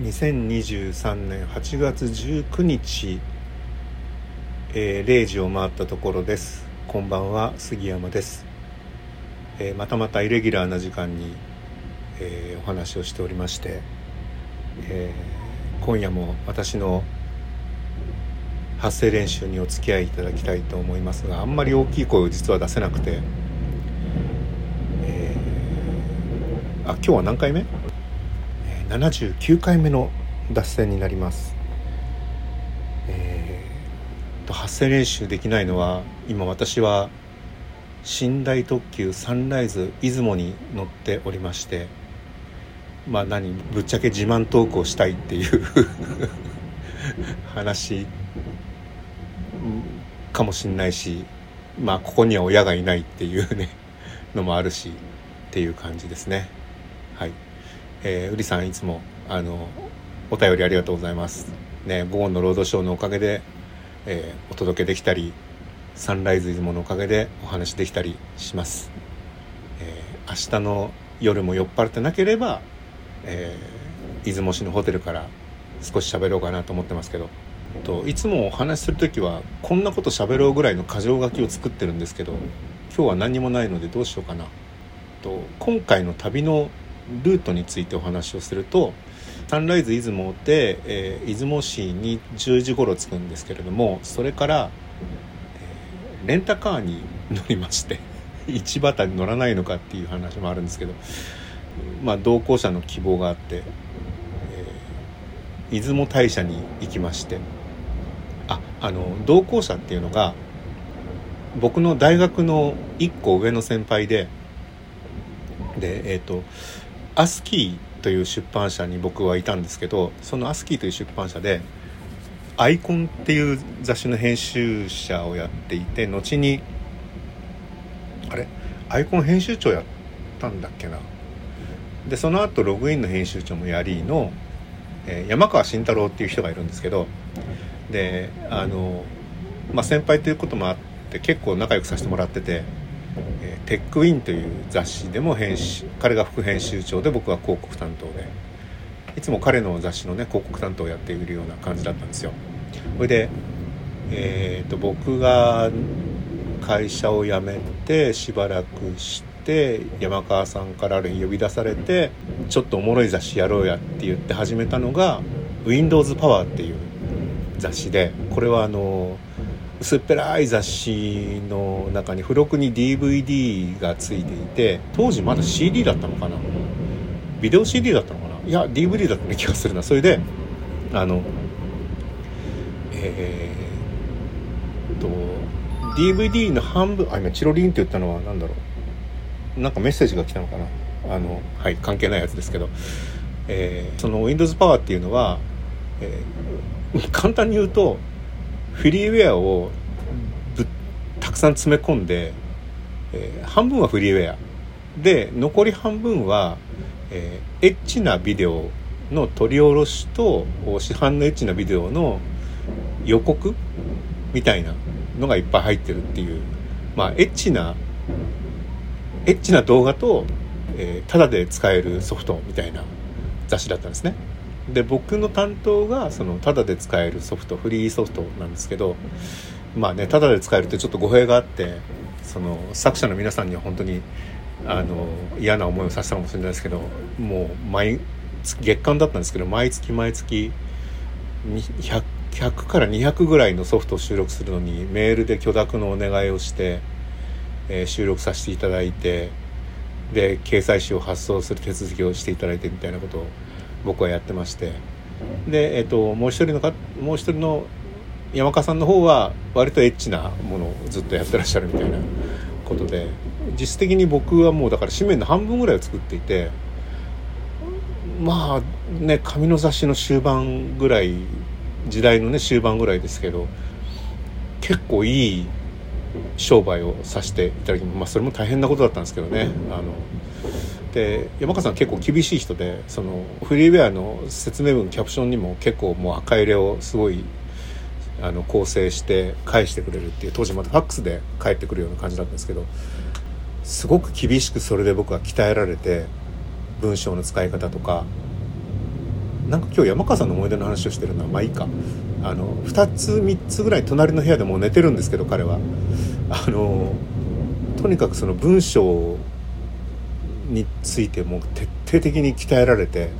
[0.00, 3.20] 2023年8月19日、
[4.72, 6.64] えー、0時を回ったところです。
[6.88, 8.46] こんばんは杉山です、
[9.58, 11.34] えー、またまたイレギュラーな時間に、
[12.18, 13.82] えー、お話をしておりまして、
[14.88, 15.12] え
[15.82, 17.04] 今夜も私の
[18.78, 23.20] 発声練習にお付き合いいただきたいと思いますがあんまり大きい声を実は出せなくて、
[25.02, 25.36] え
[26.86, 27.89] あ今日は何回目？
[28.90, 30.10] 79回目の
[30.52, 31.54] 脱線になります。
[33.06, 37.08] えー、と発声練習できないのは今私は
[38.20, 41.86] 寝台特急サンライズ出雲に乗っておりまして
[43.08, 45.62] まあ何ぶっちゃけ自慢トークをしたいっていう
[47.54, 48.06] 話
[50.32, 51.24] かもしんないし
[51.80, 53.68] まあここには親がいないっていうね
[54.34, 54.92] のもあるしっ
[55.52, 56.48] ていう感じですね
[57.14, 57.49] はい。
[58.02, 59.68] えー、うりさんいつもあの
[60.30, 61.52] お便りありがとうございます。
[61.86, 63.42] ね、午後のロードショーのおかげで、
[64.06, 65.32] えー、お届けできたり
[65.94, 68.90] サンライズ出雲のおかげでお話できたりします。
[69.80, 72.62] えー、明日の夜も酔っ払ってなければ、
[73.24, 75.26] えー、出雲市のホテルから
[75.82, 77.28] 少し喋ろうかなと思ってますけど
[77.84, 82.32] といつもお話しする時はこんなこと喋ろうぐらいの箇条書きを作ってるんですけど
[82.94, 84.46] 今日は何もないのでどうしようかな
[85.22, 86.70] と今回の旅の
[87.22, 88.92] ルートについてお話をすると
[89.48, 94.70] サンライズ出雲で、えー、出雲市に10時頃着くんですけれどもそれから、
[96.22, 97.98] えー、レンタカーに乗りまして
[98.46, 100.92] 市場に乗らないのかっていう話もあるんですけど、
[102.04, 107.38] まあ、同行者の希望があって、えー、出雲大社に行きまして
[108.46, 110.34] ああの同行者っていうのが
[111.60, 114.28] 僕の大学の1個上の先輩で
[115.78, 116.42] でえっ、ー、と
[117.14, 121.60] アスキーという出版社に僕はいたんですけどそのアスキーという出版社で
[122.56, 126.60] アイコンっていう雑誌の編集者をやっていて後に
[128.28, 128.46] あれ？
[128.88, 129.84] アイコン編集長やっ
[130.40, 130.98] たんだっけな？
[132.08, 134.32] でその後ログインの編集長もやりの、
[135.06, 137.06] えー、山川慎太郎っていう人がいるんですけど
[137.90, 139.04] であの、
[139.72, 140.76] まあ、先輩ということもあっ
[141.10, 142.62] て結構仲良くさせてもらってて
[143.42, 148.28] えー、テックウィンという雑誌でも編集彼が副編集長で僕は広告担当で
[149.16, 152.32] いつも彼の雑誌のね広告担当をやっているような感じだったんですよ。
[152.96, 153.28] それで、
[154.10, 155.70] えーと、僕が
[156.60, 162.10] 会社を辞めてしばらくして山川さんから呼び出されて
[162.48, 165.20] ちょっとおもろい雑誌やろうやって言って始めたのが
[165.64, 166.76] Windows パワーっていう
[167.58, 169.16] 雑誌でこれはあの
[169.80, 176.36] 薄っぺらい雑誌の中に付録に DVD がついていて当時まだ CD だったのかな？
[177.40, 178.48] ビデオ CD だったのかな？
[178.48, 179.82] いや DVD だった気がするな。
[179.82, 180.20] それで
[180.92, 181.22] あの
[182.92, 185.08] えー、っと
[185.98, 188.54] DVD の半分あ今チロリンって言ったのは何だろ
[189.56, 189.60] う？
[189.60, 190.66] なんかメッセージが来たのかな？
[191.14, 192.68] あのはい関係ないやつですけど、
[193.48, 195.38] えー、その Windows パワーっていうのは、
[196.02, 197.96] えー、 簡単に言うと
[198.74, 199.70] フリーウェアを
[201.20, 202.32] たくさん詰め込んで、
[203.12, 204.36] えー、半分はフリーウェア
[205.00, 206.56] で残り半分は、
[207.10, 208.70] えー、エッチなビデオ
[209.10, 210.46] の取り下ろしと
[210.78, 212.20] 市販のエッチなビデオの
[213.04, 213.54] 予告
[214.32, 214.74] みたいな
[215.18, 216.42] のがいっぱい入ってるっていう
[216.96, 217.74] まあエッチな
[219.26, 220.24] エッチな動画と、
[220.76, 222.82] えー、ただで使えるソフトみたいな
[223.48, 224.14] 雑誌だったんですね。
[224.72, 228.96] で僕の担当がそのタダで使えるソフトフリーソフトなんですけど
[229.76, 231.78] まあねタダで使えるってちょっと語弊があって
[232.22, 234.00] その作者の皆さんには本当に
[234.66, 235.06] あの
[235.38, 236.80] 嫌な思いをさせたかもしれないですけど
[237.18, 238.00] もう毎
[238.42, 240.52] 月間だったんですけど毎月毎月
[241.46, 246.80] 100, 100から200ぐらいのソフトを収録するのにメールで許諾のお願いをして、
[247.68, 249.30] えー、収録させていただいて
[250.12, 253.26] で掲載誌を発送する手続きをしていただいてみたいなことを
[253.84, 254.72] 僕はやってまして。
[255.48, 257.64] で、えっと、もう一人のかもう一人の
[258.32, 261.98] 山川さんの方は割とエッチなものをずっとやってらっしゃるみたいな
[262.64, 263.08] ことで。
[263.58, 266.50] 実質的に僕はもうだから紙面の半分ぐらいを作っていて。
[268.20, 271.14] まあね紙の雑誌の終盤ぐらい
[271.88, 273.46] 時代のね終盤ぐらいですけど
[274.60, 275.46] 結構いい
[276.36, 279.48] 商売をさせていただきまあそれも大変なことだったんですけどね。
[279.70, 279.94] あの
[280.92, 287.24] で山川さん結構厳しい人でそのフリーウェアの説明文キャプションにも結構もう赤入れをすごい
[288.20, 292.64] あの構成して返してくれるっていう当時またファックスで返ってくるような感じだったんですけど
[293.62, 296.06] すごく厳しくそれで僕は鍛えられて
[296.80, 298.04] 文章の使い方とか
[299.48, 301.66] なんか今日山川さんの思い出の話をしてるのはまあいいか。
[302.22, 305.58] あの2つ3つぐらい隣の部屋でもう寝てるんですけど彼は。
[306.28, 306.92] あの
[307.80, 309.16] とにかくその文章
[310.50, 313.10] についても徹底的に鍛えられて、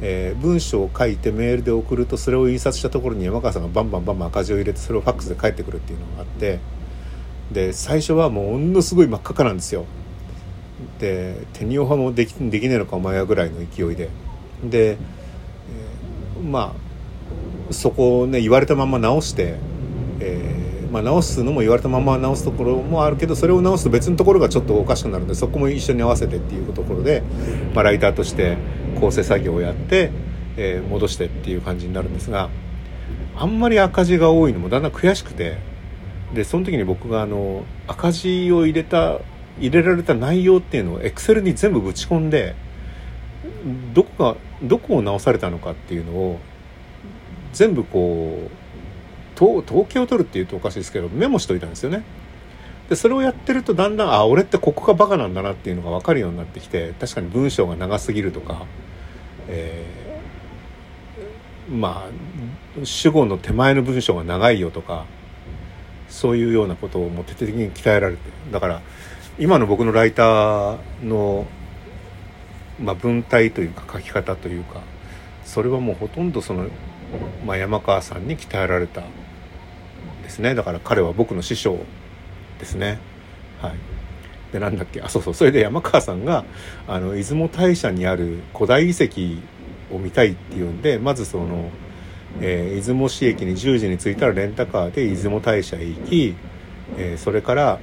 [0.00, 6.60] えー、文章を書いてメールで送るとそれを印刷したところに山川さんがバンバンバンバン赤字を入れてそれをファックスで返ってくるっていうのがあって
[7.52, 9.86] で最初はもうものすごい真っ赤かなんですよ。
[11.00, 14.10] で手にオファもできできねえのかお前はぐらいの勢いで。
[14.62, 16.74] で、えー、ま
[17.70, 19.56] あそこをね言われたまま直して、
[20.20, 27.22] えーまあ、直すのも言われたまま直すところもあるけどそれを直すと別のところがちょっとおかしくなるんでそこも一緒に合わせてっていうところで、
[27.74, 28.56] まあ、ライターとして
[28.98, 30.10] 構成作業をやって、
[30.56, 32.48] えー、戻してっていう感じになるんですが
[33.36, 35.58] あんまり赤字が多いのもだんだん悔しくて
[36.34, 39.20] でその時に僕があの赤字を入れた
[39.58, 42.54] 入れられた内容っていうのをエクセルに全部ぶち込んで
[43.94, 46.38] どこがどこを直されたのかっていうのを
[47.52, 48.67] 全部こう
[49.46, 52.02] 統計を取るっていうとおかしいですけどメモしといたんですよね。
[52.88, 58.64] でそれをやってるとだんだんあ俺ってここがバカなんだなっていうのが分かるようになってきて確かに文章が長すぎるとか、
[59.48, 65.04] えー、まあ主語の手前の文章が長いよとか
[66.08, 68.82] そういうようなことをもう徹底的に鍛えられてだから
[69.38, 71.46] 今の僕のライターの、
[72.80, 74.80] まあ、文体というか書き方というか
[75.44, 76.68] それはもうほとんどその、
[77.46, 79.02] まあ、山川さんに鍛えられた
[80.28, 80.54] ですね。
[80.54, 81.78] だから彼は僕の師匠
[82.58, 82.98] ですね。
[83.60, 83.72] はい。
[84.52, 85.00] でなんだっけ？
[85.00, 85.34] あそうそう。
[85.34, 86.44] それで山川さんが
[86.86, 91.70] あの出雲大社にある古代遺跡を見たいっていうんでまずその、
[92.42, 96.34] えー、出雲市駅に10時に着いたらレンタカーで出雲大社へ行き、
[96.98, 97.78] えー、それから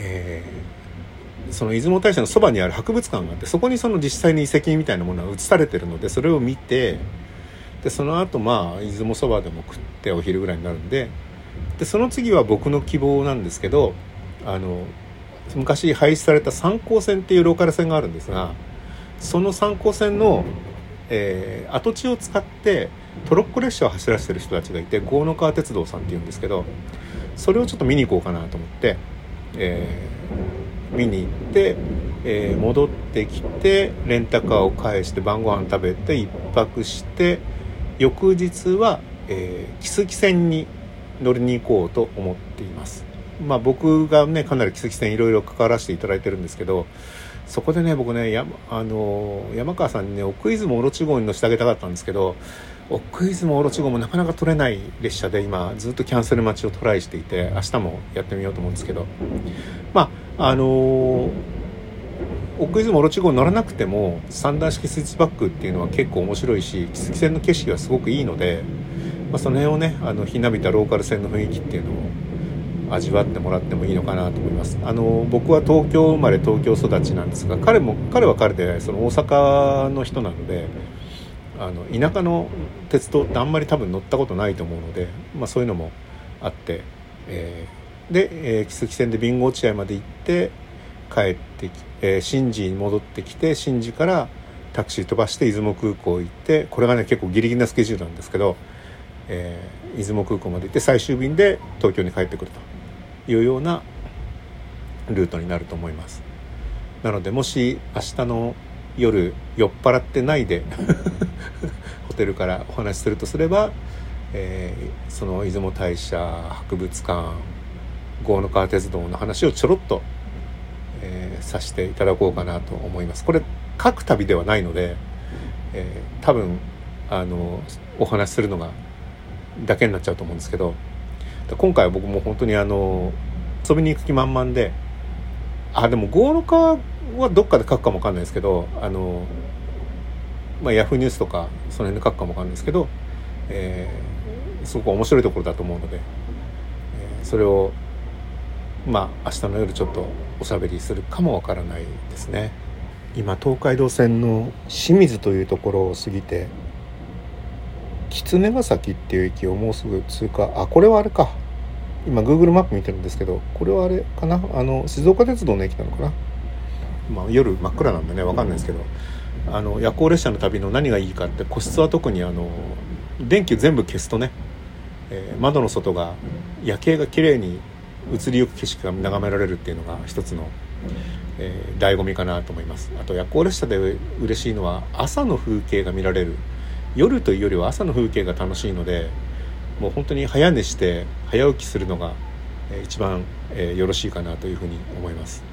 [0.00, 6.98] えー、その出雲大社のそばにある博物館があってそこにその実際に遺跡みたいなものが映されてるのでそれを見て
[7.88, 11.08] でその後まあ出雲そばでも食ってお昼ぐらいになるんで
[11.78, 13.94] でその次は僕の希望なんですけど
[14.44, 14.84] あの
[15.54, 18.52] 昔廃止された三光線っていうローカル線があるんですが
[19.20, 20.44] その三光線の、
[21.08, 22.90] えー、跡地を使って
[23.26, 26.66] トロッコ列車を走らせてる人たちがいて郷野川鉄道さんっていうんですけど
[27.36, 28.98] それをちょっと見に行こうかなと思って
[29.56, 31.76] えー、見に行って、
[32.24, 37.38] えー、戻ってきてレンタカーを返して晩ご飯食べて1泊して
[37.98, 40.66] 翌日は、えー、木次線に
[41.22, 43.04] 乗りに行こうと思っています。
[43.46, 46.86] まあ僕がねかなり木次線いろいろ関わらせていただいてるんですけど
[47.46, 52.36] そこでね僕ねやあの山川さんにね奥出雲オロチ号に乗せてあげたかったんですけど
[52.90, 59.06] 奥出雲オロチ号もなかなか取れない列車で今ずっとキャンセル待ちをトライしていて明日もやってみようと思うんですけど
[59.94, 61.30] まああのー、
[62.58, 68.62] 奥出雲オロチ号乗らなくても三段式スイッチバックっていうのは結構面白いし木月線の景色はすごくいいので、
[69.30, 71.92] まあ、その辺をねあのひなびたローカル線の雰囲気っていうの
[72.90, 74.78] を味わってもらってもいいのかなと思います。
[74.82, 80.66] あの僕は東京生まれ東京育ちなんですが彼も彼は彼でその大阪の人なので
[81.58, 82.48] あの田舎の
[82.88, 85.90] 鉄道ってあんまり多分乗ったことないと思うので、まあ、そういうのも
[86.40, 86.82] あって、
[87.28, 90.50] えー、で、えー、木次線で備後落合まで行って
[91.12, 91.72] 帰ってき、
[92.02, 94.28] えー、新寺に戻ってきて新寺から
[94.72, 98.56] タクシー飛ばして出雲空港行ってこれがね結構ギリギリなスケジュールなんですけど、
[99.28, 102.50] えー、出雲空港まで行って最終便で東京に帰ってくる
[103.26, 103.82] というような
[105.08, 106.22] ルートになると思います。
[107.02, 108.54] なのでもし明日の
[108.96, 110.64] 夜酔っ払ってないで
[112.08, 113.70] ホテルからお話しするとすれば、
[114.32, 117.34] えー、その出雲大社博物館
[118.24, 120.02] 郷野川鉄道の話をちょろっと、
[121.02, 123.24] えー、させていただこうかなと思います。
[123.24, 123.42] これ
[123.82, 124.96] 書く旅ではないので、
[125.72, 126.58] えー、多分
[127.10, 127.60] あの
[127.98, 128.70] お話しするのが
[129.64, 130.74] だけになっちゃうと思うんですけど
[131.56, 133.12] 今回は僕も本当にあの
[133.68, 134.72] 遊びに行く気満々で
[135.72, 136.78] あでも郷野川
[137.16, 139.24] はどっかで書くかもわかんないですけどあの、
[140.62, 142.88] まあ、ヤフーニュースとかその辺で書くかもわかんないですけど、
[143.48, 147.72] えー、すごく面白いところだと思うので、えー、それを
[148.86, 150.06] まあ明日の夜ちょっと
[150.40, 152.50] おしゃべりするかもわからないですね。
[153.16, 156.46] 今東海道線の清水というところを過ぎて
[158.10, 160.50] 狐ヶ崎っていう駅をもうすぐ通過。
[160.56, 161.30] あこれはあれか。
[162.06, 164.40] 今 Google マップ見てるんですけどこれはあれかな。
[164.54, 166.12] あの静岡鉄道の駅なのかな。
[167.12, 168.80] まあ、夜真っ暗なんでね分かんないですけど。
[169.50, 172.48] あの夜行列車の旅の何がいいかって個室は特にあの
[173.20, 174.30] 電気全部消すとね、
[175.10, 176.14] えー、窓の外が
[176.62, 177.60] 夜景が綺麗に
[178.12, 180.48] 移りゆく景色が眺められるっていうのが一つの
[181.40, 182.90] えー、醍醐味かなと思います。
[183.00, 183.76] あと夜行列車で
[184.20, 186.34] 嬉しいのは朝の風景が見られる。
[186.96, 189.08] 夜というよりは朝の風景が楽しいので
[189.78, 192.12] もう本当に早寝して早起きするのが
[192.82, 193.22] 一番、
[193.54, 195.44] えー、よろしいかなというふうに思います、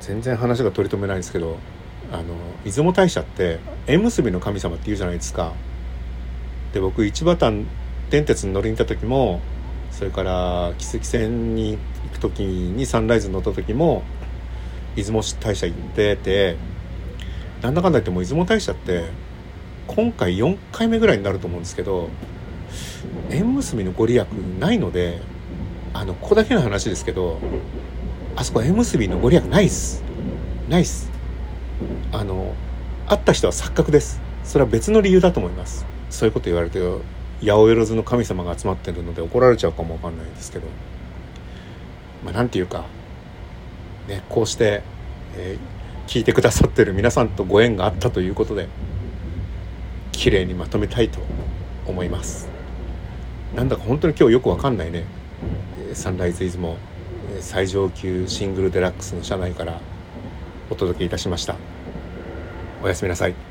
[0.00, 1.58] えー、全然話が取り留めないんですけど
[2.12, 2.24] あの
[2.64, 5.52] 出雲大社って縁結びの神様っていうじゃないですか。
[6.72, 7.64] で僕一畑
[8.10, 9.40] 電鉄に乗りに行った時も
[9.96, 14.02] それから木関線に行く時にサンライズ乗った時も
[14.94, 16.56] 出雲大社行ってて
[17.62, 19.06] なんだかんだ言っても出雲大社って
[19.86, 22.10] 今回4回目ぐらいになると思うんですけど
[23.30, 24.26] 縁結びのご利益
[24.60, 25.22] ないので
[25.94, 27.38] あのここだけの話ですけど
[28.36, 30.02] あそこ縁結びのご利益ないっす。
[30.68, 31.10] ないっす。
[32.12, 32.54] あの
[33.08, 34.20] 会った人は錯覚です。
[34.44, 35.86] それは別の理由だと思います。
[36.10, 36.78] そういうこと言われて
[37.42, 40.66] 八百万の神様が集まってるので怒られちゃうかもわかんないですけど。
[42.24, 42.84] まあなんていうか。
[44.08, 44.82] ねこうして、
[45.36, 48.68] えー、聞いてくださってる皆さんとご縁があったということで
[50.12, 51.20] 綺麗にまとめたいと
[51.86, 52.48] 思います。
[53.54, 55.04] なんだか本当に今日よくわかんないね。
[55.94, 56.76] サンライズイズも
[57.40, 59.80] 最上級シングルデラックスの車内から
[60.70, 61.56] お届けいたしました。
[62.82, 63.45] おやすみなさい。